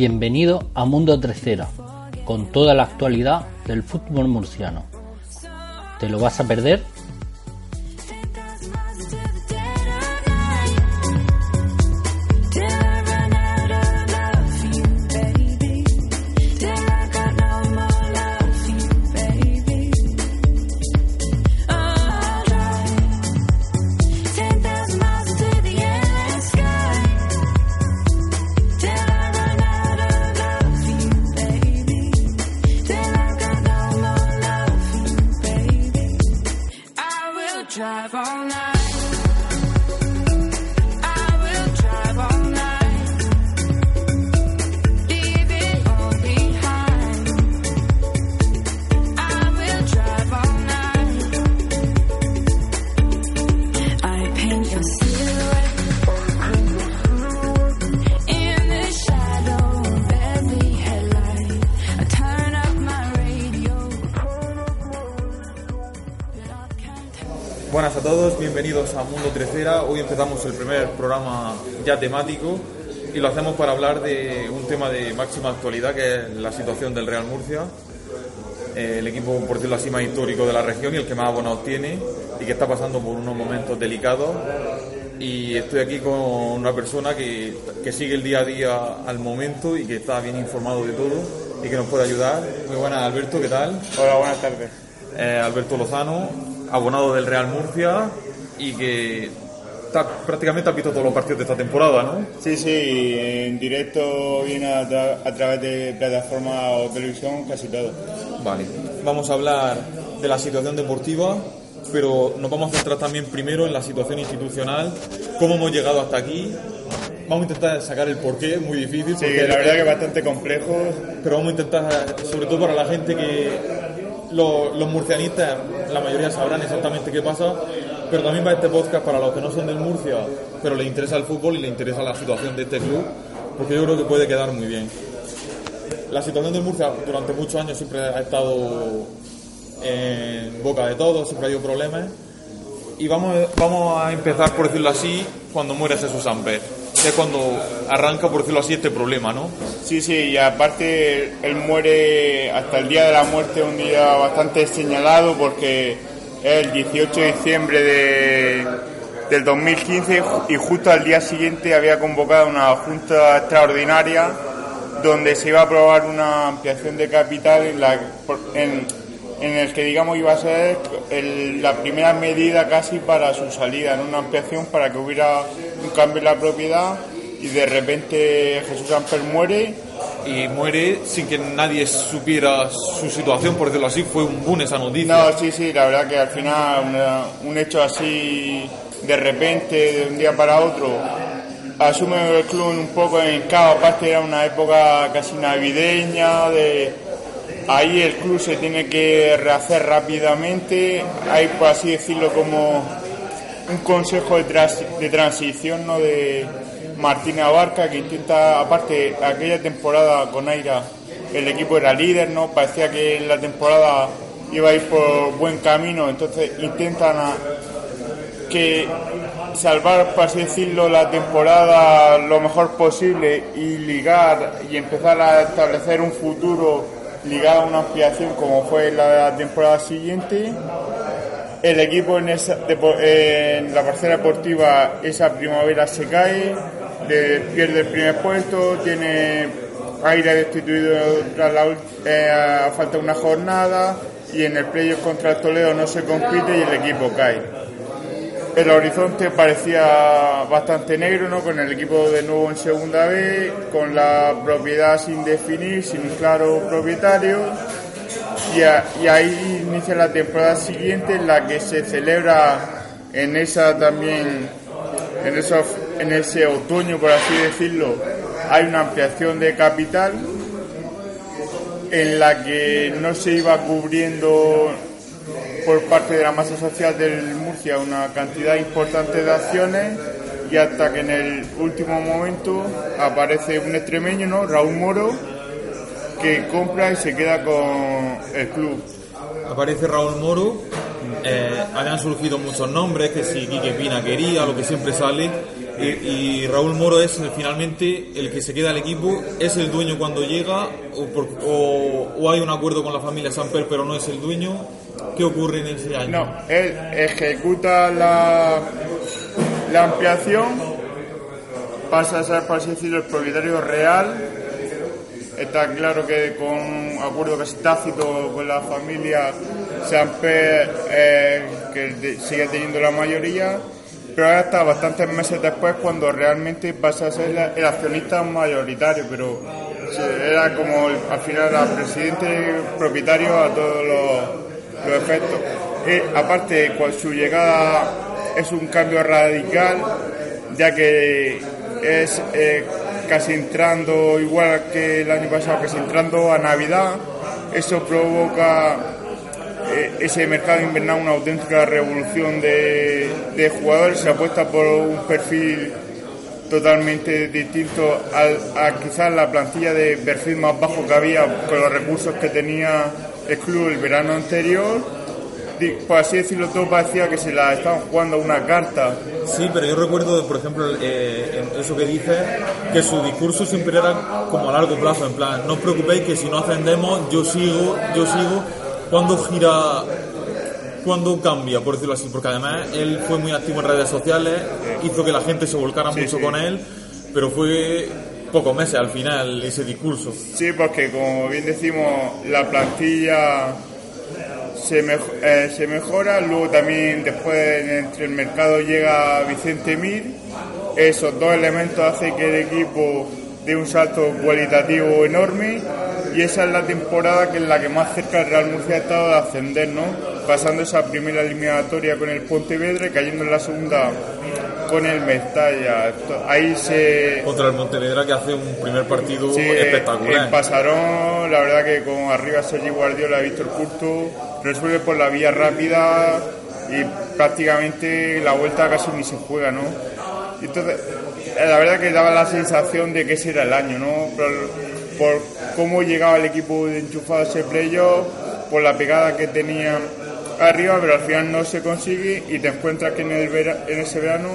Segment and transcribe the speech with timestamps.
[0.00, 1.66] Bienvenido a Mundo Tercera,
[2.24, 4.84] con toda la actualidad del fútbol murciano.
[5.98, 6.84] ¿Te lo vas a perder?
[68.60, 69.84] Bienvenidos a Mundo Tercera.
[69.84, 71.54] Hoy empezamos el primer programa
[71.86, 72.58] ya temático
[73.14, 76.92] y lo hacemos para hablar de un tema de máxima actualidad que es la situación
[76.92, 77.60] del Real Murcia,
[78.74, 81.28] eh, el equipo, por decirlo así, más histórico de la región y el que más
[81.28, 82.00] abonados tiene
[82.40, 84.34] y que está pasando por unos momentos delicados.
[85.20, 88.76] Y estoy aquí con una persona que, que sigue el día a día
[89.06, 92.42] al momento y que está bien informado de todo y que nos puede ayudar.
[92.66, 93.80] Muy buenas, Alberto, ¿qué tal?
[93.96, 94.68] Hola, buenas tardes.
[95.16, 96.28] eh, Alberto Lozano,
[96.72, 98.10] abonado del Real Murcia
[98.58, 99.30] y que
[99.92, 102.26] ta- prácticamente ha visto todos los partidos de esta temporada, ¿no?
[102.40, 107.90] Sí, sí, en directo viene a, tra- a través de plataforma o televisión casi todo.
[108.44, 108.64] Vale,
[109.04, 109.76] vamos a hablar
[110.20, 111.36] de la situación deportiva,
[111.92, 114.92] pero nos vamos a centrar también primero en la situación institucional,
[115.38, 116.52] cómo hemos llegado hasta aquí.
[117.28, 119.14] Vamos a intentar sacar el porqué, es muy difícil.
[119.16, 120.76] Sí, porque- la verdad que es bastante complejo.
[121.22, 123.50] pero vamos a intentar, sobre todo para la gente que
[124.32, 125.56] lo- los murcianistas,
[125.92, 127.54] la mayoría sabrán exactamente qué pasa,
[128.10, 130.16] pero también va este podcast para los que no son del Murcia,
[130.62, 133.04] pero les interesa el fútbol y les interesa la situación de este club,
[133.56, 134.88] porque yo creo que puede quedar muy bien.
[136.10, 139.06] La situación del Murcia durante muchos años siempre ha estado
[139.82, 142.06] en boca de todos, siempre ha habido problemas.
[142.98, 146.60] Y vamos, vamos a empezar, por decirlo así, cuando muere Jesús Amper.
[147.00, 147.38] Que es cuando
[147.88, 149.48] arranca, por decirlo así, este problema, ¿no?
[149.84, 154.66] Sí, sí, y aparte él muere hasta el día de la muerte, un día bastante
[154.66, 155.96] señalado porque
[156.42, 158.66] el 18 de diciembre de,
[159.30, 164.30] del 2015 y justo al día siguiente había convocado una junta extraordinaria
[165.02, 167.94] donde se iba a aprobar una ampliación de capital en, la,
[168.54, 168.86] en,
[169.40, 170.76] en el que digamos iba a ser
[171.10, 175.42] el- la primera medida casi para su salida, en una ampliación para que hubiera
[175.82, 176.96] un cambio en la propiedad
[177.40, 179.74] y de repente Jesús Amper muere
[180.26, 184.78] y muere sin que nadie supiera su situación, por decirlo así, fue un boom esa
[184.78, 185.16] noticia.
[185.16, 188.68] No, sí, sí, la verdad que al final un hecho así
[189.02, 190.88] de repente, de un día para otro,
[191.78, 196.92] asume el club un poco en caos, aparte era una época casi navideña, de
[197.68, 202.84] ahí el club se tiene que rehacer rápidamente, hay por así decirlo como
[203.70, 205.98] un consejo de, tras- de transición ¿no?
[205.98, 206.46] de
[206.98, 210.82] Martín Abarca que intenta, aparte aquella temporada con Aira
[211.32, 212.48] el equipo era líder, ¿no?
[212.48, 214.08] parecía que la temporada
[214.52, 217.16] iba a ir por buen camino, entonces intentan
[218.50, 218.88] que
[219.54, 226.00] salvar, por así decirlo, la temporada lo mejor posible y ligar y empezar a establecer
[226.00, 226.86] un futuro
[227.24, 230.52] ligado a una ampliación como fue la temporada siguiente.
[231.60, 236.54] El equipo en, esa, en la parcela deportiva esa primavera se cae,
[237.08, 239.48] de- pierde el primer puesto, tiene
[240.04, 240.96] aire destituido
[241.34, 241.66] tras la
[242.04, 242.30] eh,
[242.66, 243.96] a falta de una jornada
[244.32, 247.40] y en el playoff contra el Toledo no se compite y el equipo cae.
[248.56, 251.40] El horizonte parecía bastante negro, ¿no?
[251.40, 256.16] Con el equipo de nuevo en segunda B, con la propiedad sin definir, sin un
[256.16, 257.38] claro propietario.
[258.56, 258.60] Y,
[259.04, 262.58] y ahí inicia la temporada siguiente en la que se celebra
[263.12, 264.48] en esa también,
[265.24, 265.64] en, esos,
[265.98, 267.94] en ese otoño, por así decirlo,
[268.50, 270.12] hay una ampliación de capital
[271.90, 274.70] en la que no se iba cubriendo
[275.64, 279.98] por parte de la masa social del Murcia una cantidad importante de acciones
[280.50, 282.64] y hasta que en el último momento
[282.98, 284.46] aparece un extremeño, ¿no?
[284.46, 285.10] Raúl Moro,
[286.22, 288.82] que compra y se queda con el club.
[289.50, 290.62] Aparece Raúl Moro,
[291.24, 295.30] eh, habían surgido muchos nombres, que si Quique Pina quería, lo que siempre sale,
[295.80, 299.70] y, y Raúl Moro es eh, finalmente el que se queda al equipo, es el
[299.70, 304.20] dueño cuando llega, o, hay un acuerdo con la familia Samper, pero no es el
[304.20, 304.66] dueño.
[305.16, 306.10] ¿Qué ocurre en ese año?
[306.10, 308.60] No, él ejecuta la,
[309.76, 310.48] ampliación,
[311.90, 314.30] pasa a ser, por así decirlo, el propietario real.
[315.38, 319.32] Está claro que con un acuerdo casi tácito con la familia
[319.88, 321.42] Samper, eh,
[321.72, 323.60] que sigue teniendo la mayoría,
[324.18, 329.40] pero hasta bastantes meses después cuando realmente pasa a ser el accionista mayoritario, pero
[329.96, 332.26] era como al final era presidente
[332.76, 335.38] propietario a todos los, los efectos.
[335.86, 337.92] Eh, aparte, con su llegada
[338.36, 339.76] es un cambio radical,
[340.56, 341.40] ya que
[341.80, 342.64] es eh,
[343.08, 346.96] casi entrando, igual que el año pasado, casi entrando a Navidad.
[347.54, 348.97] Eso provoca
[350.00, 354.00] ese mercado invernal una auténtica revolución de, de jugadores.
[354.00, 355.72] Se apuesta por un perfil
[356.48, 361.70] totalmente distinto al, a quizás la plantilla de perfil más bajo que había con los
[361.70, 362.86] recursos que tenía
[363.28, 364.98] el club el verano anterior.
[365.88, 368.94] Por así decirlo, todo parecía que se la estaban jugando una carta.
[369.26, 372.16] Sí, pero yo recuerdo, por ejemplo, eh, eso que dice,
[372.72, 376.14] que su discurso siempre era como a largo plazo, en plan, no os preocupéis que
[376.14, 378.44] si no ascendemos, yo sigo, yo sigo,
[378.90, 379.82] cuando gira,
[380.84, 384.34] cuando cambia, por decirlo así, porque además él fue muy activo en redes sociales,
[384.82, 386.22] hizo que la gente se volcara Sí, mucho sí.
[386.22, 386.60] con él,
[387.12, 387.88] pero fue
[388.32, 390.12] pocos meses al final ese discurso.
[390.12, 391.86] Sí, porque como bien decimos,
[392.26, 393.54] la plantilla
[394.62, 400.04] se, eh, se mejora, luego también después entre el mercado llega Vicente Mir,
[400.76, 403.08] esos dos elementos hacen que el equipo
[403.44, 405.60] dé un salto cualitativo enorme
[406.18, 408.78] y esa es la temporada que es la que más cerca el Real Murcia ha
[408.78, 409.82] estado de ascender, ¿no?
[410.26, 413.92] Pasando esa primera eliminatoria con el Pontevedra y cayendo en la segunda
[414.68, 415.92] con el Mestalla.
[416.26, 420.24] Ahí se, Contra el Montevedra que hace un primer partido Sí, espectacular.
[420.24, 424.10] En Pasarón, la verdad que con arriba Sergi Guardiola, Víctor Curto,
[424.42, 426.18] resuelve por la vía rápida
[426.68, 429.62] y prácticamente la vuelta casi ni se juega, ¿no?
[430.42, 430.80] Entonces,
[431.36, 434.08] la verdad que daba la sensación de que ese era el año, ¿no?
[434.98, 435.22] Por
[435.56, 438.06] cómo llegaba el equipo de enchufado a ese playoff,
[438.50, 439.78] por la pegada que tenía
[440.40, 444.30] arriba, pero al final no se consigue y te encuentras que en, ese verano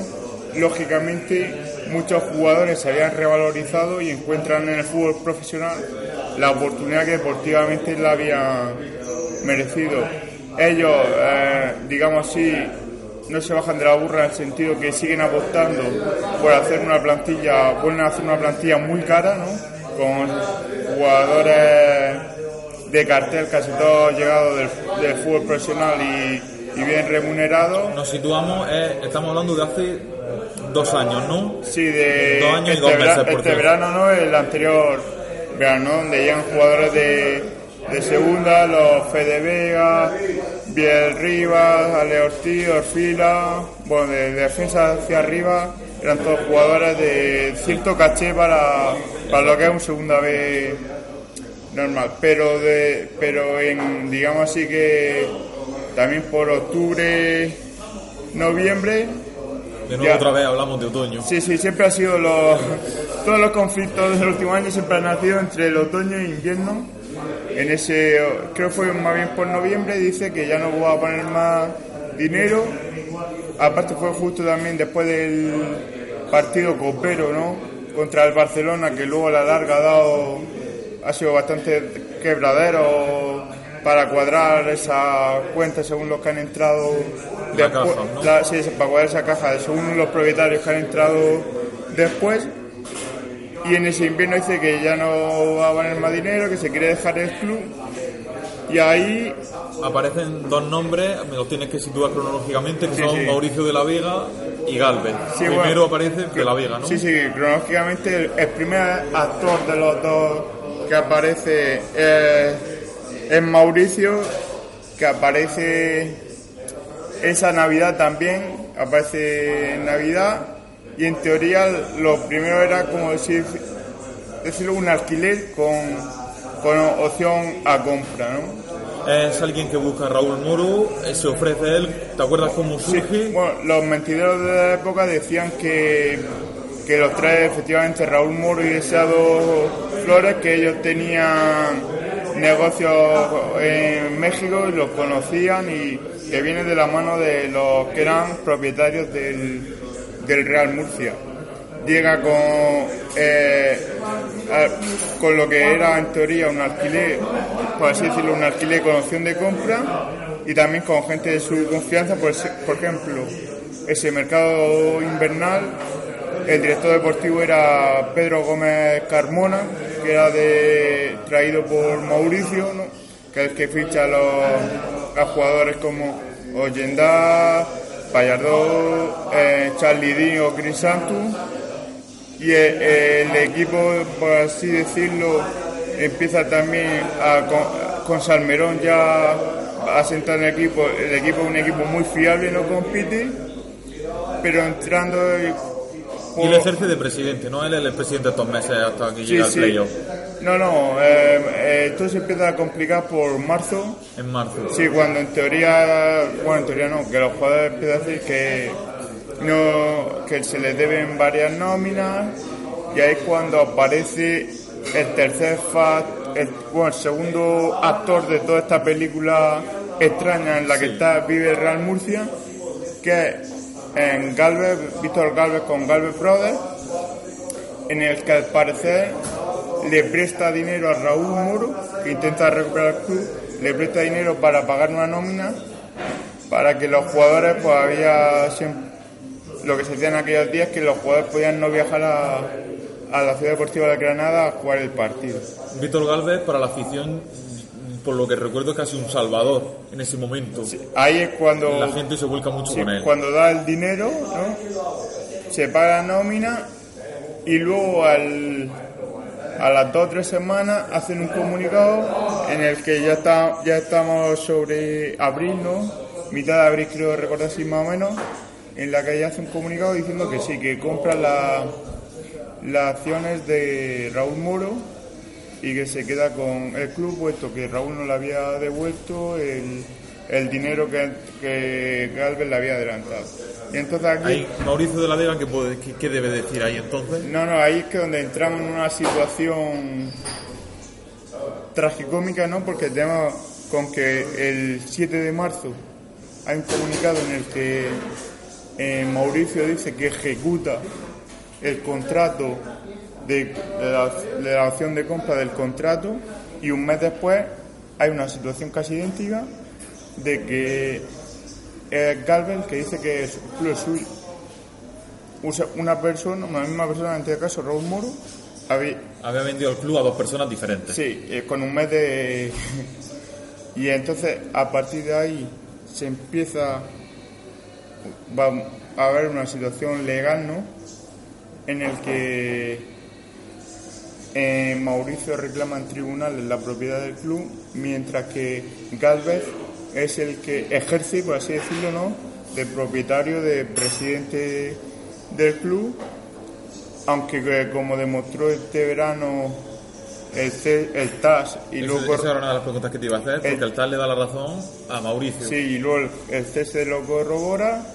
[0.56, 1.54] lógicamente
[1.90, 5.78] muchos jugadores se habían revalorizado y encuentran en el fútbol profesional
[6.38, 8.76] la oportunidad que deportivamente la habían
[9.46, 10.04] merecido.
[10.58, 12.54] Ellos, eh, digamos así,
[13.30, 15.82] no se bajan de la burra en el sentido que siguen apostando
[16.42, 19.73] por hacer una plantilla, vuelven a hacer una plantilla muy cara, ¿no?
[19.98, 20.28] Con
[20.96, 22.18] jugadores
[22.92, 24.70] de cartel, casi todos llegados del,
[25.02, 26.42] del fútbol profesional y,
[26.80, 27.94] y bien remunerados.
[27.96, 30.00] Nos situamos, eh, estamos hablando de hace
[30.72, 31.56] dos años, ¿no?
[31.64, 34.10] Sí, de Dos años y este, dos vera- meses, por este verano, ¿no?
[34.12, 35.02] El anterior
[35.58, 35.98] verano, ¿no?
[35.98, 37.44] donde llegan jugadores de,
[37.92, 40.12] de segunda, los Fede Vega,
[40.68, 47.96] Biel Rivas, Ale Ortiz, Orfila, bueno, de defensa hacia arriba, eran todos jugadores de cierto
[47.96, 48.94] caché para,
[49.34, 50.76] para lo que es un segunda B
[51.74, 55.26] normal, pero de, pero en digamos así que
[55.96, 57.52] también por octubre,
[58.36, 59.08] noviembre
[59.90, 60.16] De nuevo Ya.
[60.18, 61.24] otra vez hablamos de otoño.
[61.24, 62.60] Sí, sí, siempre ha sido los,
[63.26, 66.86] todos los conflictos del último año siempre han nacido entre el otoño e invierno.
[67.50, 68.20] En ese,
[68.54, 71.70] creo que fue más bien por noviembre, dice que ya no va a poner más
[72.20, 72.64] dinero
[73.58, 75.54] aparte fue justo también después del
[76.30, 77.73] partido copero, ¿no?
[77.96, 80.40] Contra el Barcelona, que luego a la larga ha dado,
[81.06, 81.84] ha sido bastante
[82.22, 83.48] quebradero
[83.84, 86.96] para cuadrar esa cuenta según los que han entrado
[87.56, 88.24] La después, caja, ¿no?
[88.24, 91.20] la- sí, para cuadrar esa caja según los propietarios que han entrado
[91.96, 92.48] después.
[93.66, 96.70] Y en ese invierno dice que ya no va a valer más dinero, que se
[96.70, 97.60] quiere dejar el club
[98.74, 99.36] y ahí
[99.84, 103.26] Aparecen dos nombres, me los tienes que situar cronológicamente, que Sí, son sí.
[103.26, 104.28] Mauricio de la Vega
[104.68, 105.14] y Galvez.
[105.38, 106.88] Sí, Primero bueno, aparece de la Vega, ¿no?
[106.88, 108.82] Sí, sí, cronológicamente el, el primer
[109.14, 110.42] actor de los dos
[110.88, 112.56] que aparece es,
[113.30, 114.22] es Mauricio,
[114.98, 116.16] que aparece
[117.22, 120.42] esa Navidad también, aparece en Navidad
[120.98, 121.68] y en teoría
[122.00, 123.44] lo primero era como decir,
[124.44, 126.23] decirlo un alquiler con,
[126.64, 129.12] con opción a compra, ¿no?
[129.12, 133.32] Es alguien que busca a Raúl Moro, eh, se ofrece él, ¿te acuerdas cómo surge?
[133.32, 136.20] Bueno, los mentideros de la época decían que,
[136.88, 139.70] que los tres, efectivamente, Raúl Moro y Deseado
[140.06, 141.84] Flores, que ellos tenían
[142.38, 142.94] negocios
[143.60, 148.38] en México y los conocían y que viene de la mano de los que eran
[148.38, 149.76] propietarios del,
[150.26, 151.14] del Real Murcia.
[151.86, 152.34] Llega con,
[153.18, 153.78] eh,
[155.20, 157.20] con lo que era en teoría un alquiler,
[157.78, 159.82] por así decirlo, un alquiler con opción de compra
[160.46, 162.34] y también con gente de su confianza, por,
[162.66, 163.24] por ejemplo,
[163.88, 165.62] ese mercado invernal,
[166.48, 169.62] el director deportivo era Pedro Gómez Carmona,
[170.04, 170.30] que era
[171.26, 172.68] traído por Mauricio,
[173.34, 176.20] que es el que ficha a los a jugadores como
[176.56, 177.68] Oyendá,
[178.12, 181.16] Pallardó, eh, Charlie Dean o Crisantu
[182.44, 183.78] y el, el equipo,
[184.20, 185.42] por así decirlo,
[185.98, 190.86] empieza también a, con, con Salmerón ya a sentar en el equipo.
[190.88, 193.28] El equipo es un equipo muy fiable, no compite,
[194.42, 195.54] pero entrando y-
[196.36, 197.64] Y él ejerce de presidente, ¿no?
[197.64, 199.60] Él es el presidente estos meses hasta que Sí, llega al sí.
[199.60, 199.90] playoff,
[200.42, 203.98] No, no, eh, eh, esto se empieza a complicar por marzo.
[204.18, 204.68] en marzo.
[204.76, 208.72] Sí, cuando en teoría, bueno, en teoría no, que los jugadores empiezan a decir que
[209.42, 212.28] no, que se les deben varias nóminas
[212.96, 214.50] y ahí es cuando aparece
[214.94, 216.04] el tercer fa,
[216.36, 219.62] el, bueno, el segundo actor de toda esta película
[220.00, 222.28] extraña en la que está vive Real Murcia,
[223.02, 223.54] que es
[223.96, 226.60] en Galvez, Víctor Galvez con Galvez Brothers,
[227.90, 229.12] en el que al parecer
[229.90, 233.30] le presta dinero a Raúl Moro, que intenta recuperar el club,
[233.62, 235.54] le presta dinero para pagar una nómina,
[236.50, 238.93] para que los jugadores, pues había siempre,
[239.66, 242.38] lo que se hacía en aquellos días, que los jugadores podían no viajar a,
[243.12, 245.40] a la ciudad deportiva de Granada a jugar el partido.
[245.80, 247.22] Víctor Galvez, para la afición,
[248.04, 250.64] por lo que recuerdo, es casi un salvador en ese momento.
[250.96, 253.04] Ahí es cuando, La gente se vuelca mucho sí, con él.
[253.04, 255.52] cuando da el dinero, ¿no?
[255.52, 256.68] se paga la nómina
[257.46, 258.70] y luego al,
[259.60, 263.78] a las dos o tres semanas hacen un comunicado en el que ya está ya
[263.78, 265.92] estamos sobre abril, ¿no?
[266.32, 268.16] Mitad de abril creo recordar así más o menos,
[268.76, 271.66] en la que ya hace un comunicado diciendo que sí, que compra la-
[272.66, 274.74] las acciones de Raúl Moro
[275.62, 279.84] y que se queda con el club, puesto que Raúl no le había devuelto el,
[280.30, 281.12] el dinero que,
[281.42, 283.26] que Galvez le había adelantado.
[283.74, 284.28] Y entonces aquí...
[284.28, 287.24] Ahí, Mauricio de la Vega, ¿qué, puede- qué- qué debe decir ahí entonces?
[287.26, 290.12] No, no, ahí es que donde entramos en una situación
[291.74, 292.64] tragicómica, ¿no?
[292.64, 293.34] Porque tenemos
[293.72, 295.74] con que el 7 de marzo
[296.46, 297.88] hay un comunicado en el que
[298.78, 300.78] eh, Mauricio dice que ejecuta
[301.62, 302.58] el contrato
[303.28, 306.16] de, la, de la opción de compra del contrato
[306.62, 307.46] y un mes después
[308.00, 309.44] hay una situación casi idéntica
[310.18, 311.02] de que
[311.90, 314.24] es Galvez que dice que es club suyo
[315.44, 318.08] usa una persona, una misma persona, en este caso Raúl Moro,
[318.70, 320.96] había, Había vendido el club a dos personas diferentes.
[320.96, 322.52] sí, eh, con un mes de...
[323.76, 325.50] y entonces a partir de ahí
[325.92, 326.82] se empieza
[328.38, 328.52] va
[328.98, 330.64] a haber una situación legal, ¿no?
[331.68, 332.80] En el que
[334.36, 338.64] eh, Mauricio reclama en tribunales la propiedad del club, mientras que
[339.00, 339.44] Galvez
[339.94, 342.12] es el que ejerce, por así decirlo, ¿no?
[342.56, 344.76] De propietario, de presidente
[345.38, 345.96] del club,
[347.08, 349.73] aunque eh, como demostró este verano
[350.36, 353.18] el, C- el TAS y luego esa era una de las preguntas que te iba
[353.18, 354.60] a hacer, porque El- el tal le da la razón
[354.90, 355.48] a Mauricio.
[355.48, 355.98] Sí, y luego
[356.30, 357.86] el, el cese lo corrobora,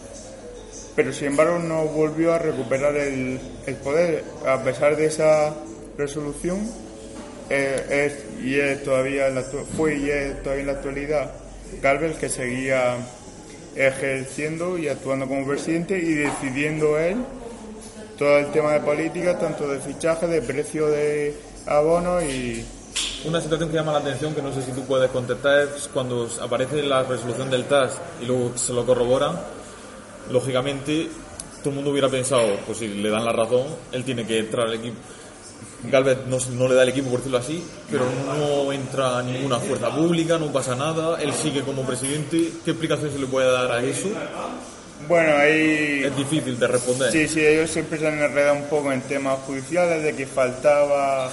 [0.97, 4.25] pero sin embargo no volvió a recuperar el, el poder.
[4.47, 5.55] A pesar de esa
[5.97, 6.61] resolución,
[7.51, 11.31] eh, es, y es todavía en la actu- fue y es todavía en la actualidad
[11.83, 12.97] Galvez que seguía
[13.77, 17.17] ejerciendo y actuando como presidente y decidiendo él
[18.19, 21.35] todo el tema de política, tanto de fichaje, de precio de
[21.69, 22.65] abonos y
[23.25, 26.29] Una situación que llama la atención, que no sé si tú puedes contestar, es cuando
[26.41, 29.39] aparece la resolución del TAS y luego se lo corroboran,
[30.31, 31.09] lógicamente
[31.59, 34.67] todo el mundo hubiera pensado, pues si le dan la razón, él tiene que entrar
[34.67, 34.97] al equipo.
[35.85, 39.95] Galvez no, no le da el equipo, por decirlo así, pero no entra ninguna fuerza
[39.95, 42.53] pública, no pasa nada, él sigue como presidente.
[42.65, 44.09] ¿Qué explicación se le puede dar a eso?
[45.07, 47.13] bueno, ahí Es difícil de responder.
[47.13, 51.31] Sí, sí, ellos siempre se han enredado un poco en temas judiciales de que faltaba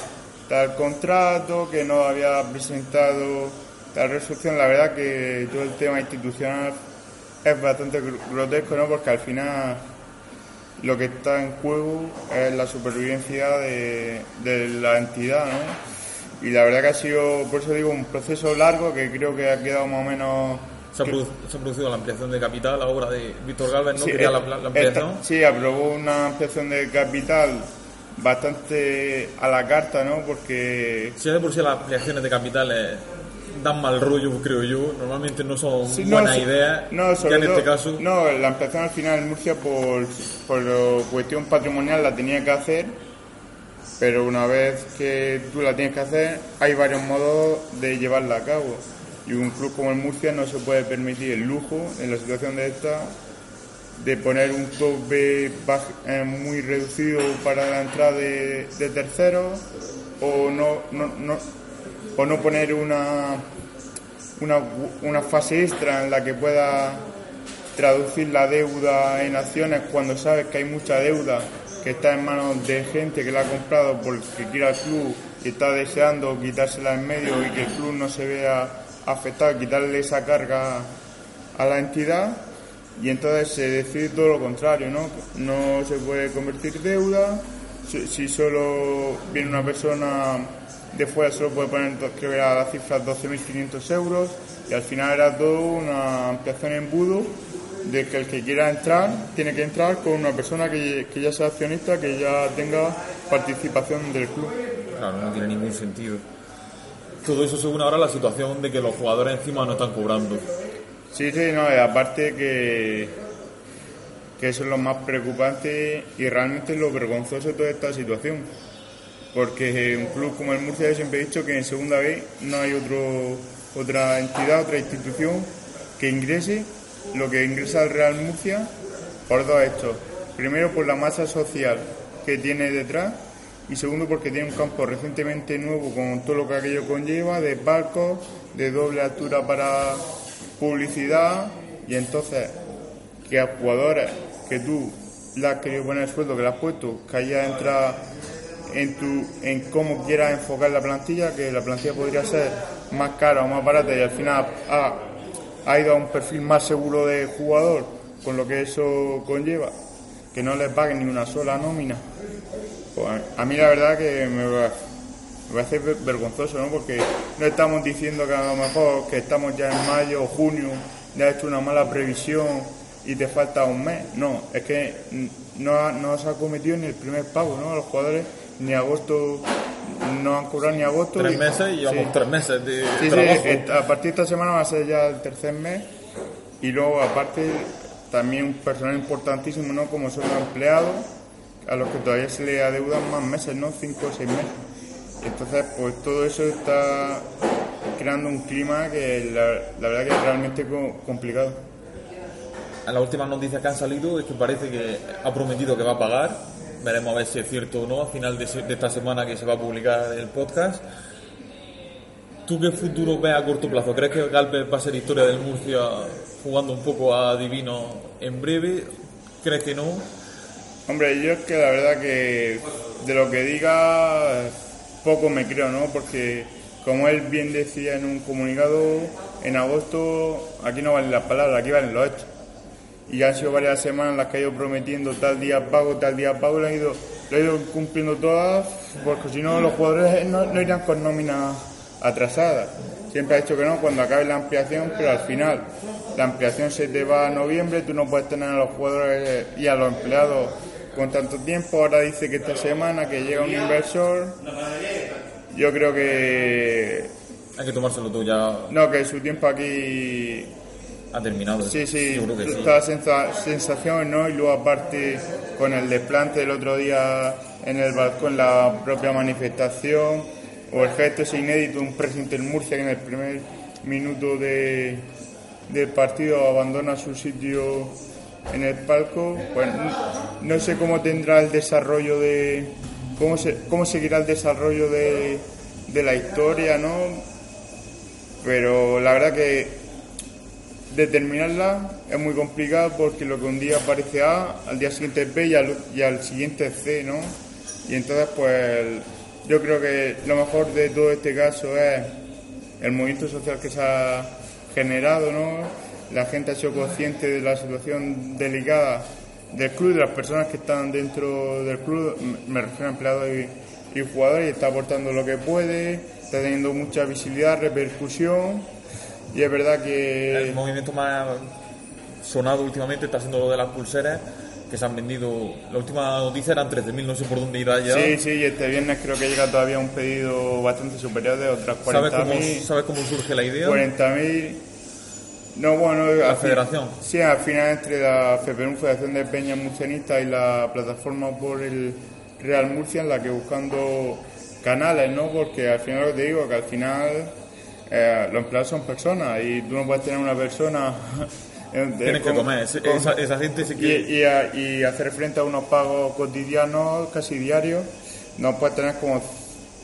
[0.50, 3.50] tal contrato, que no había presentado
[3.94, 4.58] tal resolución.
[4.58, 6.74] La verdad que todo el tema institucional
[7.44, 8.86] es bastante gr- grotesco, ¿no?
[8.88, 9.78] Porque al final
[10.84, 12.02] lo que está en juego
[12.36, 16.46] es la supervivencia de, de la entidad, ¿no?
[16.48, 19.50] Y la verdad que ha sido, por eso digo, un proceso largo que creo que
[19.50, 20.60] ha quedado más o menos...
[20.94, 24.06] Se ha, producido la ampliación de capital, la obra de Víctor Galvez, ¿no?
[24.06, 25.10] Sí, Quería la, la ampliación.
[25.12, 27.50] esta- sí, aprobó una ampliación de capital
[28.18, 30.22] bastante a la carta, ¿no?
[30.26, 32.98] Porque Si de por sí las ampliaciones de capitales
[33.64, 37.16] dan mal rollo, creo yo, normalmente no son Sí, no, buenas so- ideas, no, ya
[37.16, 37.98] sobre este todo- caso...
[38.00, 40.06] No, la ampliación al final en Murcia por,
[40.48, 42.86] por cuestión patrimonial la tenía que hacer,
[44.00, 48.42] pero una vez que tú la tienes que hacer, hay varios modos de llevarla a
[48.44, 48.76] cabo.
[49.28, 52.56] Y un club como el Murcia no se puede permitir el lujo, en la situación
[52.58, 53.00] de esta,
[54.04, 55.46] de poner un tope
[56.06, 59.60] eh, muy reducido para la entrada de, de terceros
[60.22, 61.38] o no, no, no-
[62.18, 63.36] o no poner una,
[64.40, 64.60] una,
[65.02, 66.94] una fase extra en la que pueda
[67.76, 71.42] traducir la deuda en acciones cuando sabes que hay mucha deuda
[71.84, 75.50] que está en manos de gente que la ha comprado porque quiere al club y
[75.50, 78.68] está deseando quitársela en medio y que el club no se vea
[79.06, 80.80] afectado, quitarle esa carga
[81.58, 82.36] a la entidad
[83.02, 85.10] y entonces se decide todo lo contrario, ¿no?
[85.36, 87.42] No se puede convertir deuda,
[87.88, 90.38] si, solo viene una persona
[90.98, 94.30] de fuera solo puede poner, creo que era la cifra 12.500 euros
[94.70, 97.22] y al final era todo una ampliación en embudo
[97.92, 101.48] de que el que quiera entrar tiene que entrar con una persona que ya sea
[101.48, 102.96] accionista, que ya tenga
[103.30, 104.50] participación del club.
[104.98, 106.18] Claro, no tiene ningún sentido.
[107.26, 110.38] Todo eso según ahora la situación de que los jugadores encima no están cobrando.
[111.16, 113.08] Sí, sí, no, y aparte que,
[114.38, 118.40] que eso es lo más preocupante y realmente lo vergonzoso de toda esta situación.
[119.34, 122.58] Porque un club como el Murcia yo siempre he dicho que en segunda vez no
[122.58, 123.38] hay otro,
[123.76, 125.42] otra entidad, otra institución
[126.02, 126.66] que ingrese
[127.14, 128.68] lo que ingresa el Real Murcia
[129.30, 129.96] por dos hechos.
[130.36, 131.80] Primero por la masa social
[132.26, 133.14] que tiene detrás
[133.70, 137.56] y segundo porque tiene un campo recientemente nuevo con todo lo que aquello conlleva, de
[137.56, 138.20] palcos,
[138.56, 139.96] de doble altura para
[140.60, 141.48] publicidad
[141.88, 142.50] y entonces
[143.30, 144.10] que a jugadores
[144.50, 144.92] que tú
[145.36, 147.96] le has querido poner el sueldo que le has puesto, que haya entrado
[148.74, 152.50] en tu en cómo quieras enfocar la plantilla, que la plantilla podría ser
[152.92, 154.94] más cara o más barata y al final ha,
[155.66, 157.86] ha ido a un perfil más seguro de jugador,
[158.24, 159.70] con lo que eso conlleva,
[160.34, 161.96] que no les paguen ni una sola nómina.
[162.96, 164.46] Pues a mí la verdad que me,
[165.56, 166.68] me parece ver- vergonzoso, ¿no?
[166.68, 167.00] Porque
[167.40, 170.70] no estamos diciendo que a lo mejor que estamos ya en mayo o junio,
[171.16, 172.46] ya has hecho una mala previsión
[173.06, 174.04] y te falta un mes.
[174.16, 174.94] No, es que
[175.60, 177.72] no, no se ha cometido ni el primer pago, ¿no?
[177.72, 178.26] A los jugadores
[178.60, 179.40] ni agosto,
[180.24, 181.20] no han cobrado ni agosto.
[181.20, 182.10] Tres y- meses y llevamos sí.
[182.14, 183.46] tres meses de Sí, sí, trabajo.
[183.46, 185.84] est- a partir de esta semana va a ser ya el tercer mes
[186.62, 187.50] y luego aparte
[188.12, 189.86] también un personal importantísimo, ¿no?
[189.86, 190.90] Como son los empleados,
[191.68, 193.72] a los que todavía se les adeudan más meses, ¿no?
[193.80, 194.46] Cinco o seis meses.
[195.26, 197.20] Entonces, pues todo eso está
[197.98, 199.46] creando un clima que la,
[199.82, 201.52] la verdad que es realmente co- complicado.
[202.86, 206.00] Las últimas noticias que han salido es que parece que ha prometido que va a
[206.00, 206.38] pagar.
[206.84, 209.46] Veremos a ver si es cierto o no a final de esta semana que se
[209.46, 210.84] va a publicar el podcast.
[212.46, 213.96] ¿Tú qué futuro ves a corto plazo?
[213.96, 215.80] ¿Crees que Galvez va a ser historia del Murcia
[216.44, 217.88] jugando un poco a Divino
[218.22, 218.84] en breve?
[219.44, 219.86] ¿Crees que no?
[220.88, 222.60] Hombre, yo es que la verdad que
[223.08, 224.44] de lo que diga
[225.06, 225.86] poco me creo, ¿no?
[225.94, 226.44] Porque
[226.84, 229.00] como él bien decía en un comunicado,
[229.44, 232.26] en agosto aquí no valen las palabras, aquí valen los hechos.
[233.10, 236.18] Y ya han sido varias semanas las que ha ido prometiendo tal día pago, tal
[236.18, 236.94] día pago, lo ha ido,
[237.30, 238.68] lo ha ido cumpliendo todas,
[239.06, 241.56] porque si no los jugadores no, no irán con nóminas
[242.02, 242.70] atrasadas.
[243.12, 245.62] Siempre ha dicho que no cuando acabe la ampliación, pero al final
[246.18, 249.68] la ampliación se te va a noviembre, tú no puedes tener a los jugadores y
[249.68, 250.50] a los empleados
[250.96, 251.78] con tanto tiempo.
[251.82, 254.34] Ahora dice que esta semana que llega un inversor.
[255.56, 257.06] Yo creo que
[257.58, 258.58] Hay que tomárselo todo ya.
[258.72, 260.46] no, que su tiempo aquí
[261.14, 261.62] ha terminado.
[261.62, 263.44] Sí, sí, Yo creo que sí.
[263.44, 264.28] sensación, ¿no?
[264.28, 265.18] Y luego aparte
[265.58, 267.34] con el desplante del otro día
[267.66, 270.24] en el balcón, la propia manifestación,
[270.74, 273.40] o el gesto ese inédito, un presidente del Murcia que en el primer
[273.86, 275.00] minuto de,
[275.70, 277.88] del partido abandona su sitio
[278.54, 279.38] en el palco.
[279.54, 279.68] Pues
[280.42, 282.68] no, sé cómo tendrá el desarrollo de...
[283.18, 285.40] cómo, se, cómo seguirá el desarrollo de,
[285.88, 286.94] de la historia, ¿no?
[288.44, 289.86] Pero la verdad que
[290.96, 295.34] determinarla es muy complicado porque lo que un día parece A, al día siguiente es
[295.34, 295.48] B
[295.94, 297.16] y al, siguiente C, ¿no?
[297.90, 298.86] Y entonces, pues,
[299.48, 302.02] yo creo que lo mejor de todo este caso es
[302.82, 304.26] el movimiento social que se ha
[304.74, 305.85] generado, ¿no?
[306.14, 309.04] La gente ha sido consciente de la situación delicada
[309.54, 314.00] del club, de las personas que están dentro del club, me- refiero a empleados y,
[314.00, 318.62] y jugadores, y está aportando lo que puede, está teniendo mucha visibilidad, repercusión,
[319.34, 320.38] y es verdad que...
[320.38, 321.28] El movimiento más
[322.24, 324.20] sonado últimamente está siendo lo de las pulseras,
[324.70, 325.54] que se han vendido.
[325.72, 327.94] La última noticia eran 13.000, no sé por dónde irá ya.
[327.94, 331.78] Sí, sí, y este viernes creo que llega todavía un pedido bastante superior de otras
[331.86, 332.62] ¿Sabes cómo, 40.000.
[332.62, 333.68] ¿Sabes cómo surge la idea?
[333.70, 334.56] 40.000.
[335.58, 336.90] No, bueno, La federación.
[337.02, 341.94] Sí, al final entre la Federación de Peñas Murcianistas, y la plataforma por el
[342.42, 344.18] Real Murcia, en la que buscando
[344.64, 345.32] canales, ¿no?
[345.32, 347.10] Porque al final lo que te digo, que al final
[347.90, 350.94] eh, los empleados son personas y tú no puedes tener una persona.
[351.72, 352.60] Tienes que comer.
[352.64, 357.38] Esa, esa gente se y, y, a- y hacer frente a unos pagos cotidianos, casi
[357.38, 357.84] diarios,
[358.38, 359.22] no puedes tener como,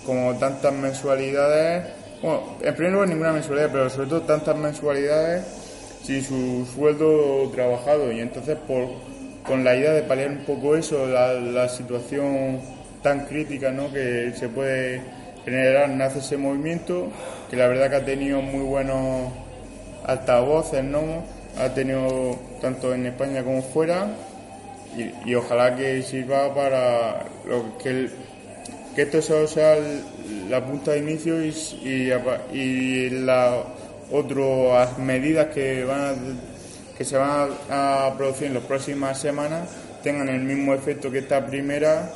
[0.06, 1.86] como tantas mensualidades,
[2.22, 5.44] bueno, en primer lugar ninguna mensualidad, pero sobre todo tantas mensualidades
[6.04, 8.88] sin su sueldo trabajado y entonces por,
[9.46, 12.60] con la idea de paliar un poco eso, la, la situación
[13.04, 13.92] tan crítica ¿no?
[13.92, 15.02] que se puede
[15.46, 17.08] generar, nace ese movimiento
[17.50, 19.32] que la verdad que ha tenido muy buenos
[20.06, 21.24] altavoces, ¿no?
[21.58, 24.08] Ha tenido tanto en España como fuera
[25.26, 28.12] y, ojalá que sirva para lo que, el-
[28.96, 29.78] que esto sea
[30.50, 31.50] la punta de inicio y,
[31.84, 32.12] y,
[32.58, 33.64] y la
[34.12, 36.40] otras medidas que van
[36.98, 39.70] que se van a, a producir en las próximas semanas
[40.04, 42.12] tengan el mismo efecto que esta primera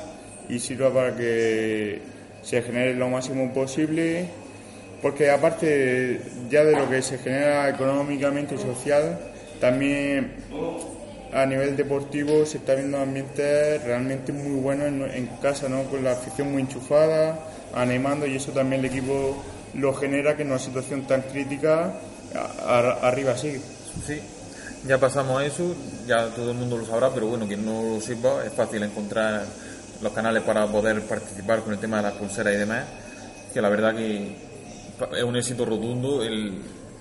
[0.50, 2.02] y sirva para que
[2.44, 4.28] se genere lo máximo posible
[5.06, 9.20] porque aparte ya de lo que se genera económicamente y social,
[9.62, 10.34] también
[11.32, 15.84] a nivel deportivo se está viendo ambientes realmente muy buenos en, en casa, ¿no?
[15.84, 17.40] con la afición muy enchufada,
[17.76, 19.44] animando y eso también el equipo
[19.76, 21.94] lo genera que en una situación tan crítica
[22.36, 23.60] a- a- arriba sigue.
[24.06, 24.20] Sí,
[24.88, 25.76] ya pasamos a eso,
[26.08, 29.44] ya todo el mundo lo sabrá, pero bueno, quien no lo sepa, es fácil encontrar
[30.02, 32.84] los canales para poder participar con el tema de las pulseras y demás,
[33.54, 34.36] que la verdad que
[35.18, 36.54] es un éxito rotundo, el,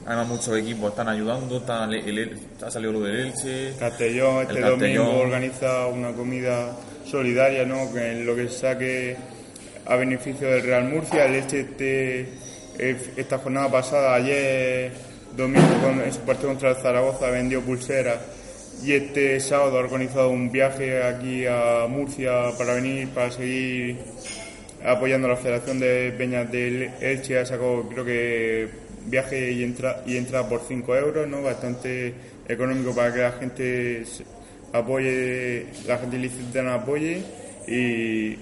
[0.06, 4.54] además muchos equipos están ayudando, están, el- el- ha salido lo del Elche, Castellón este
[4.54, 4.78] El Castellón.
[4.80, 6.72] domingo organiza una comida
[7.10, 7.92] solidaria, ¿no?
[7.92, 9.16] Que en lo que saque
[9.86, 11.26] a beneficio del Real Murcia.
[11.26, 12.28] El este, eh,
[12.78, 14.92] esta jornada pasada, ayer
[15.36, 18.18] domingo, con, su partido contra el Zaragoza, vendió pulseras.
[18.82, 23.96] Y este sábado ha organizado un viaje aquí a Murcia para venir, para seguir
[24.84, 27.38] apoyando a la Federación de Peñas del Elche.
[27.38, 28.68] Ha sacado, creo que,
[29.06, 31.42] viaje y entra y entrada por 5 euros, ¿no?
[31.42, 32.14] Bastante
[32.48, 34.02] económico para que la gente
[34.72, 37.22] apoye, la gente ilicitana apoye.
[37.66, 38.36] Y,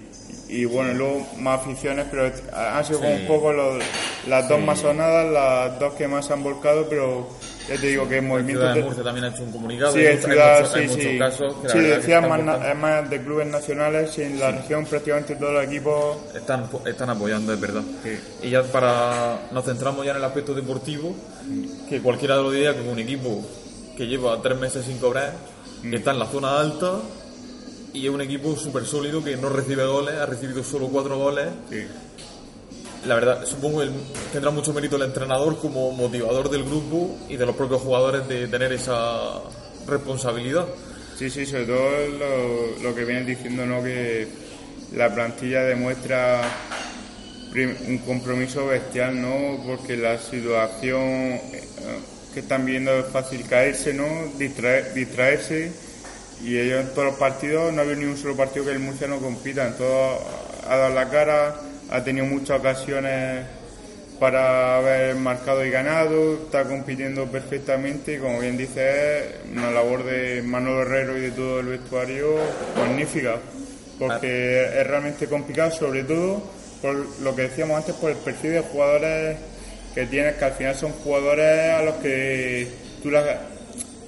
[0.48, 3.82] y bueno, luego más aficiones, pero han sido como un poco los-
[4.28, 7.28] las dos más sonadas, las dos que más han volcado, pero
[7.68, 8.60] ya te digo que el movimiento...
[8.60, 10.88] ciudad de de- Murcia también ha hecho un comunicado, Sí, hay, en ciudad, muchos, hay
[10.88, 11.18] sí, sí.
[11.18, 14.84] casos Sí, verdad que decía están más, na- además de clubes nacionales, en la región
[14.84, 17.82] prácticamente todos los equipos están, están apoyando, es verdad.
[18.42, 21.14] Y ya para nos centramos ya en el aspecto deportivo,
[21.88, 23.42] que cualquiera lo diría que un equipo
[23.96, 25.32] que lleva tres meses sin cobrar,
[25.82, 27.00] que está en la zona alta
[27.92, 31.48] y es un equipo súper sólido que no recibe goles, ha recibido solo cuatro goles.
[33.06, 33.90] La verdad, supongo que
[34.32, 38.46] tendrá mucho mérito el entrenador como motivador del grupo y de los propios jugadores de
[38.46, 39.40] tener esa
[39.88, 40.66] responsabilidad.
[41.18, 43.82] Sí, sí, sobre todo lo, lo que vienes diciendo, ¿no?
[43.82, 44.28] Que
[44.94, 46.42] la plantilla demuestra
[47.88, 49.62] un compromiso bestial, ¿no?
[49.66, 51.68] Porque la situación eh,
[52.32, 54.06] que están viendo es fácil caerse, ¿no?
[54.38, 55.72] Distraer- distraerse.
[56.42, 58.78] Y ellos en todos los partidos, no ha habido ni un solo partido que el
[58.80, 59.66] Murcia no compita.
[59.66, 60.18] En todo
[60.68, 61.56] ha dado la cara,
[61.90, 63.46] ha tenido muchas ocasiones
[64.18, 70.42] para haber marcado y ganado, está compitiendo perfectamente y como bien dice una labor de
[70.42, 72.36] Manolo Herrero y de todo el vestuario
[72.78, 73.38] magnífica,
[73.98, 76.40] porque es realmente complicado, sobre todo
[76.80, 79.38] por lo que decíamos antes, por el perfil de jugadores
[79.92, 82.68] que tienes, que al final son jugadores a los que
[83.02, 83.26] tú le has,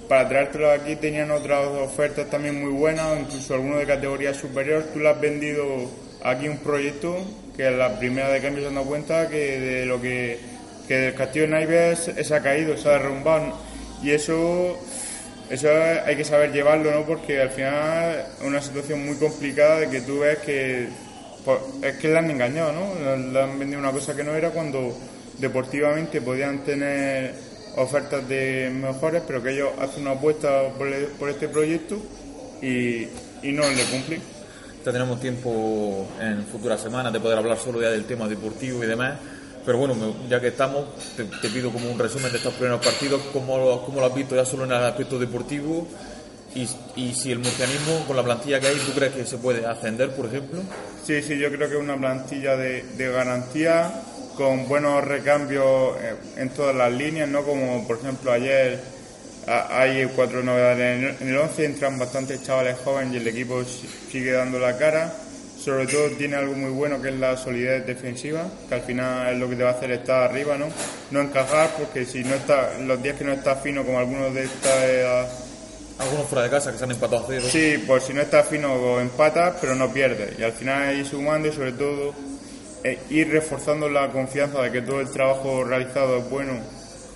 [0.09, 4.85] para traértelo aquí tenían otras ofertas también muy buenas, incluso algunos de categoría superior.
[4.93, 5.91] Tú le has vendido
[6.23, 7.17] aquí un proyecto
[7.57, 10.39] que en la primera de cambio se han dado cuenta que de lo que,
[10.89, 13.59] que el castillo de Naivas se, se ha caído, se ha derrumbado.
[14.03, 14.77] Y eso,
[15.49, 15.69] eso
[16.05, 17.03] hay que saber llevarlo, ¿no?
[17.07, 20.89] Porque al final es una situación muy complicada de que tú ves que
[21.45, 23.17] pues, es que le han engañado, ¿no?
[23.33, 24.97] Le han vendido una cosa que no era cuando
[25.39, 27.35] deportivamente podían tener
[27.77, 31.97] ofertas de mejores, pero que ellos hacen una apuesta por, el- por este proyecto
[32.63, 33.09] y,
[33.43, 34.21] y no le cumplen.
[34.85, 38.87] Ya tenemos tiempo en futuras semanas de poder hablar solo ya del tema deportivo y
[38.87, 39.19] demás.
[39.65, 39.95] Pero bueno,
[40.29, 40.85] ya que estamos,
[41.17, 44.15] te, te pido como un resumen de estos primeros partidos, cómo, lo- cómo lo has
[44.15, 45.89] visto ya solo en el aspecto deportivo
[46.55, 49.65] y, y si el murcianismo, con la plantilla que hay, ¿tú crees que se puede
[49.67, 50.61] ascender, por ejemplo?
[51.05, 53.91] Sí, sí, yo creo que es una plantilla de, de garantía
[54.37, 57.43] con buenos recambios eh, en todas las líneas, ¿no?
[57.43, 58.81] Como por ejemplo ayer
[59.47, 63.29] a- hay cuatro novedades en el- en el 11, entran bastantes chavales jóvenes y el
[63.29, 65.13] equipo si- sigue dando la cara.
[65.59, 69.39] Sobre todo tiene algo muy bueno que es la solidez defensiva, que al final es
[69.39, 70.67] lo que te va a hacer estar arriba, ¿no?
[71.11, 74.45] No encajar, porque si no está, los días que no está fino como algunos de
[74.45, 75.29] esta edad,
[75.97, 77.47] Algunos fuera de casa que se han empatado a cero.
[77.49, 80.37] Sí, pues si no estás fino empatas, pero no pierdes.
[80.39, 82.13] Y al final ir sumando y sobre todo
[82.85, 86.53] eh, ir reforzando la confianza de que todo el trabajo realizado es bueno.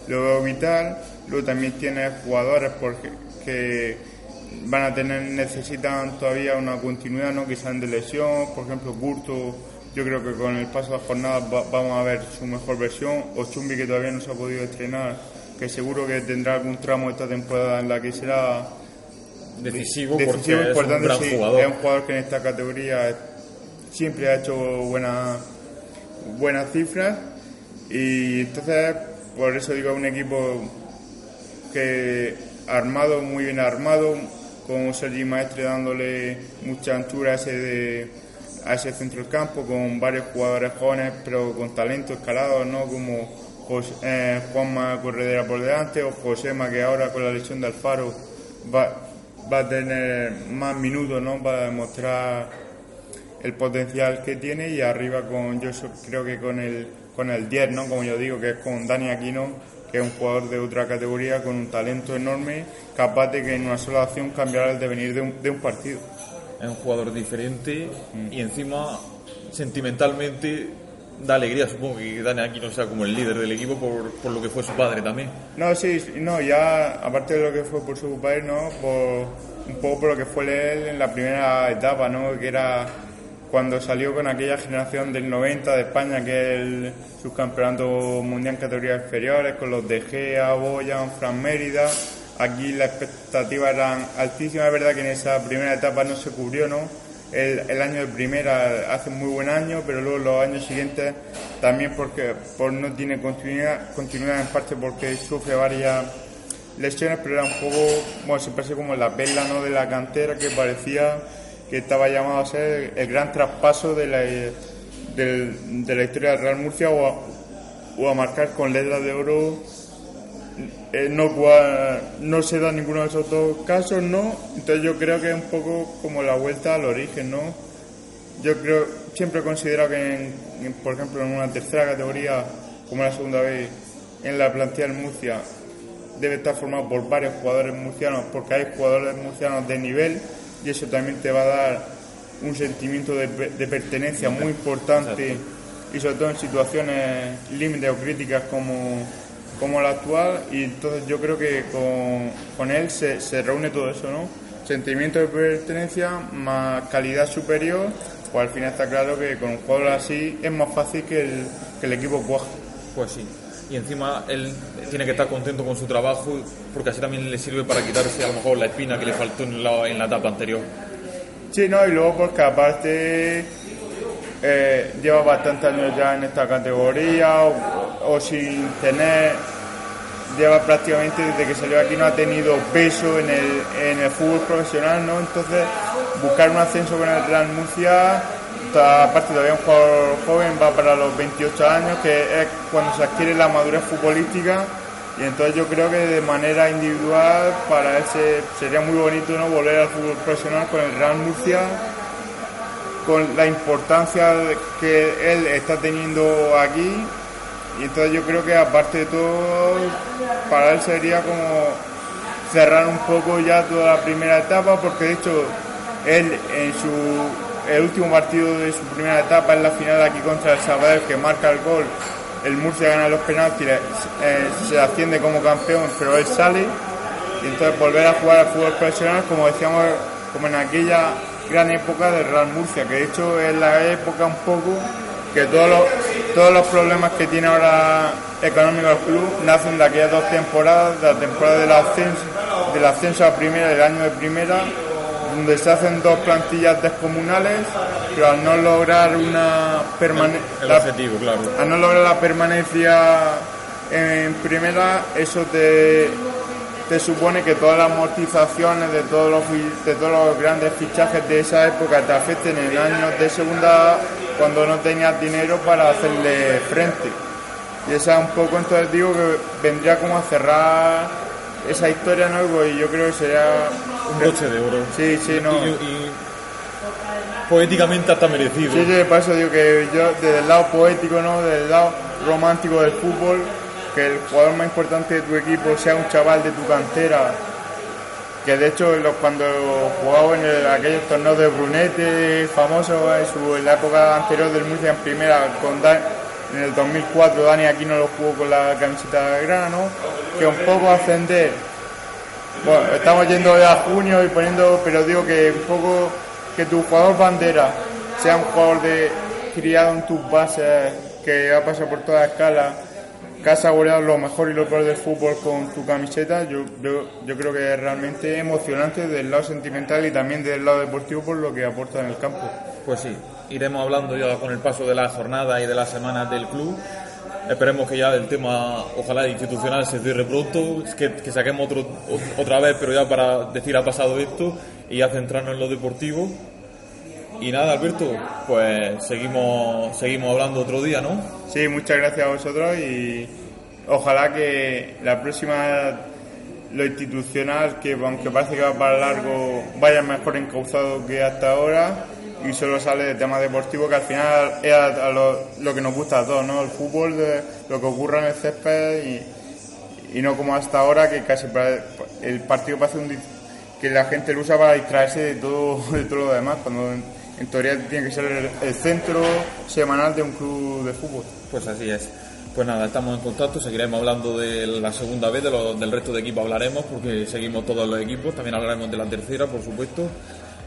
[0.08, 0.98] Lo veo vital.
[1.28, 3.10] Luego también tienes jugadores porque,
[3.44, 3.96] que
[4.64, 7.44] van a tener, necesitan todavía una continuidad, ¿no?
[7.54, 8.54] sean de lesión.
[8.54, 9.54] Por ejemplo, Curto,
[9.94, 12.78] yo creo que con el paso de las jornadas va- vamos a ver su mejor
[12.78, 13.24] versión.
[13.36, 15.16] O Chumbi, que todavía no se ha podido estrenar,
[15.58, 18.66] que seguro que tendrá algún tramo esta temporada en la que será
[19.60, 21.30] Decisivo, decisivo, porque es un importante, gran sí.
[21.34, 21.60] jugador.
[21.60, 23.16] Es un jugador que en esta categoría
[23.90, 25.36] siempre ha hecho buenas
[26.38, 27.18] buenas cifras
[27.90, 28.96] y entonces
[29.36, 30.36] por eso digo un equipo
[31.72, 32.34] que
[32.66, 34.16] armado, muy bien armado,
[34.66, 38.10] con Sergi Maestre dándole mucha anchura a ese,
[38.66, 42.82] a ese centro del campo, con varios jugadores jóvenes pero con talento escalados, ¿no?
[42.82, 43.28] como
[44.02, 48.14] eh, Juanma Corredera por delante o Josema que ahora con la lesión de Alfaro
[48.74, 49.08] va,
[49.50, 51.42] va a tener más minutos ¿no?
[51.42, 52.67] para demostrar
[53.42, 55.70] el potencial que tiene y arriba con yo
[56.06, 59.10] creo que con el con el 10 no como yo digo que es con Dani
[59.10, 59.52] Aquino
[59.90, 62.64] que es un jugador de otra categoría con un talento enorme
[62.96, 65.98] capaz de que en una sola acción cambiará el devenir de un, de un partido.
[66.60, 67.88] Es un jugador diferente
[68.30, 68.98] y encima
[69.50, 70.68] sentimentalmente
[71.24, 74.30] da alegría, supongo que Dani aquí no sea como el líder del equipo por, por
[74.30, 75.28] lo que fue su padre también.
[75.56, 79.26] no sí no ya aparte de lo que fue por su país no por
[79.68, 82.86] un poco por lo que fue él en la primera etapa no que era
[83.50, 88.60] cuando salió con aquella generación del 90 de España que es el subcampeonato mundial en
[88.60, 91.88] categorías inferiores con los de Gea, Boyan, Fran Mérida
[92.38, 96.68] aquí las expectativas eran altísimas es verdad que en esa primera etapa no se cubrió
[96.68, 96.80] no
[97.32, 101.14] el, año de primera hace muy buen año pero luego los años siguientes
[101.60, 106.06] también porque por no tiene continuidad continuidad en parte porque sufre varias
[106.78, 109.62] lesiones, pero era un poco, bueno, siempre sido como la perla ¿no?
[109.62, 111.18] de la cantera que parecía
[111.70, 114.18] que estaba llamado a ser el gran traspaso de la,
[115.16, 119.58] del- de la historia del Real Murcia o a, marcar con letras de oro.
[120.92, 121.30] Eh, no,
[122.20, 124.34] no se da ninguno de esos dos casos, ¿no?
[124.56, 127.40] Entonces yo creo que es un poco como la vuelta al origen, ¿no?
[128.42, 130.32] Yo creo, siempre he considerado que,
[130.64, 132.44] en, por ejemplo, en una tercera categoría,
[132.88, 133.68] como la segunda vez,
[134.24, 135.40] en la plantilla del Murcia,
[136.20, 140.20] debe estar formado por varios jugadores murcianos, porque hay jugadores murcianos de nivel
[140.64, 141.88] y eso también te va a dar
[142.42, 145.36] un sentimiento de, de pertenencia muy importante
[145.92, 149.02] y sobre todo en situaciones límites o críticas como,
[149.58, 153.90] como la actual y entonces yo creo que con, con él se, se reúne todo
[153.90, 154.28] eso, ¿no?
[154.66, 157.88] Sentimiento de pertenencia más calidad superior,
[158.30, 161.46] pues al final está claro que con un jugador así es más fácil que el,
[161.80, 162.46] que el equipo cuaje.
[162.94, 163.24] Pues sí.
[163.70, 164.52] Y encima él
[164.88, 166.40] tiene que estar contento con su trabajo
[166.72, 169.42] porque así también le sirve para quitarse a lo mejor la espina que le faltó
[169.42, 170.60] en la, en la etapa anterior.
[171.50, 173.44] Sí, no, y luego porque aparte
[174.42, 179.32] eh, lleva bastantes años ya en esta categoría o, sin tener,
[180.38, 184.40] lleva prácticamente desde que salió aquí no ha tenido peso en el, en el fútbol
[184.40, 185.18] profesional, ¿no?
[185.18, 185.64] Entonces
[186.22, 188.22] buscar un ascenso con el Real Murcia,
[188.68, 193.02] está- aparte todavía un jugador joven, va para los 28 años, que es cuando se
[193.04, 194.64] adquiere la madurez futbolística
[195.18, 199.46] y entonces yo creo que de manera individual para él se- sería muy bonito ¿no?
[199.48, 201.60] volver al fútbol profesional con el Real Murcia,
[203.06, 204.32] con la importancia
[204.80, 207.04] que él está teniendo aquí.
[207.80, 209.76] Y entonces yo creo que aparte de todo,
[210.50, 211.68] para él sería como
[212.52, 215.44] cerrar un poco ya toda la primera etapa, porque de hecho
[216.06, 220.54] él en su el último partido de su primera etapa en la final aquí contra
[220.54, 221.84] el Sabadell que marca el gol,
[222.44, 226.64] el Murcia gana los penaltis, eh, se asciende como campeón, pero él sale.
[227.42, 229.84] Y entonces volver a jugar al fútbol profesional como decíamos
[230.32, 231.10] como en aquella
[231.48, 234.78] gran época del Real Murcia, que de hecho es la época un poco
[235.32, 238.10] que todos los, problemas que tiene ahora
[238.42, 242.22] económico el club nacen de aquellas dos temporadas, de la temporada del ascenso,
[242.74, 242.84] del
[243.24, 244.64] a primera, del año de primera,
[245.38, 247.60] donde se hacen dos plantillas descomunales,
[248.14, 251.38] pero al no lograr una permanencia, El objetivo, claro.
[251.58, 253.18] al no lograr la permanencia
[253.90, 256.10] en primera, eso te,
[256.88, 261.40] te supone que todas las amortizaciones de todos los de todos los grandes fichajes de
[261.40, 263.98] esa época te afecten en años de segunda
[264.38, 267.10] cuando no tenías dinero para hacerle frente.
[267.88, 271.27] Y esa un poco entonces digo que vendría como a cerrar
[271.68, 272.64] esa historia ¿no?
[272.66, 273.44] y yo creo que sería
[274.12, 274.78] Un broche de oro.
[274.96, 275.52] Sí, sí, no.
[275.66, 276.10] Y, y
[277.48, 278.72] poéticamente hasta merecido.
[278.72, 281.42] Sí, sí, por eso digo que yo, desde el lado poético, ¿no?
[281.42, 281.92] Desde el lado
[282.26, 283.42] romántico del fútbol,
[283.94, 287.32] que el jugador más importante de tu equipo sea un chaval de tu cantera,
[288.44, 289.44] que de hecho los, cuando
[290.02, 294.64] jugaba en el- aquellos torneos de Brunete, famosos en, su- en la época anterior del
[294.64, 296.00] Murcia en primera, con Dan-
[296.54, 299.88] en el 2004 Dani Aquino lo jugó con la camiseta de grana, ¿no?
[300.38, 301.50] Que un poco ascender
[302.64, 306.10] bueno, estamos yendo a junio y poniendo, pero digo que un poco
[306.56, 307.70] que tu jugador bandera
[308.20, 309.10] sea un jugador de
[309.54, 310.92] criado en tus bases,
[311.24, 312.74] que ha pasado por toda escala,
[313.42, 317.24] que ha saboreado lo mejor y lo peor del fútbol con tu camiseta, yo, yo,
[317.24, 321.36] yo creo que es realmente emocionante del lado sentimental y también del lado deportivo por
[321.36, 322.50] lo que aporta en el campo.
[322.84, 323.16] Pues sí,
[323.50, 326.76] iremos hablando ya con el paso de la jornada y de las semanas del club.
[327.48, 331.80] Esperemos que ya el tema, ojalá institucional, se cierre pronto, que, que saquemos otro,
[332.10, 334.56] ot- otra vez, pero ya para decir ha pasado esto
[334.90, 336.28] y ya centrarnos en lo deportivo.
[337.40, 338.10] Y nada, Alberto,
[338.46, 341.20] pues seguimos, seguimos hablando otro día, ¿no?
[341.48, 343.26] Sí, muchas gracias a vosotros y
[343.88, 346.00] ojalá que la próxima
[346.74, 352.04] lo institucional, que aunque parece que va para largo, vaya mejor encauzado que hasta ahora
[352.46, 356.20] y solo sale de temas deportivos que al final es a, lo, que nos gusta
[356.20, 356.62] a todos, ¿no?
[356.62, 357.16] El fútbol,
[357.68, 359.22] lo que ocurra en el césped
[360.12, 361.46] y, no como hasta ahora que casi
[362.22, 363.18] el partido parece un,
[363.80, 367.46] que la gente lo usa para distraerse de todo, de todo lo demás, cuando en,
[367.50, 369.22] teoría tiene que ser el, centro
[369.66, 371.24] semanal de un club de fútbol.
[371.50, 372.08] Pues así es.
[372.54, 376.42] Pues nada, estamos en contacto, seguiremos hablando de la segunda vez, del resto de equipos
[376.42, 380.08] hablaremos, porque seguimos todos los equipos, también hablaremos de la tercera, por supuesto,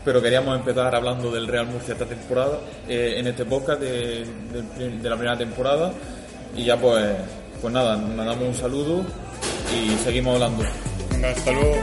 [0.03, 4.25] pero queríamos empezar hablando del Real Murcia esta temporada, eh, en este podcast de,
[4.75, 5.91] prim- de la primera temporada,
[6.55, 7.05] y ya pues,
[7.61, 9.01] pues nada, mandamos un saludo
[9.75, 10.63] y seguimos hablando.
[11.25, 11.75] Hasta luego.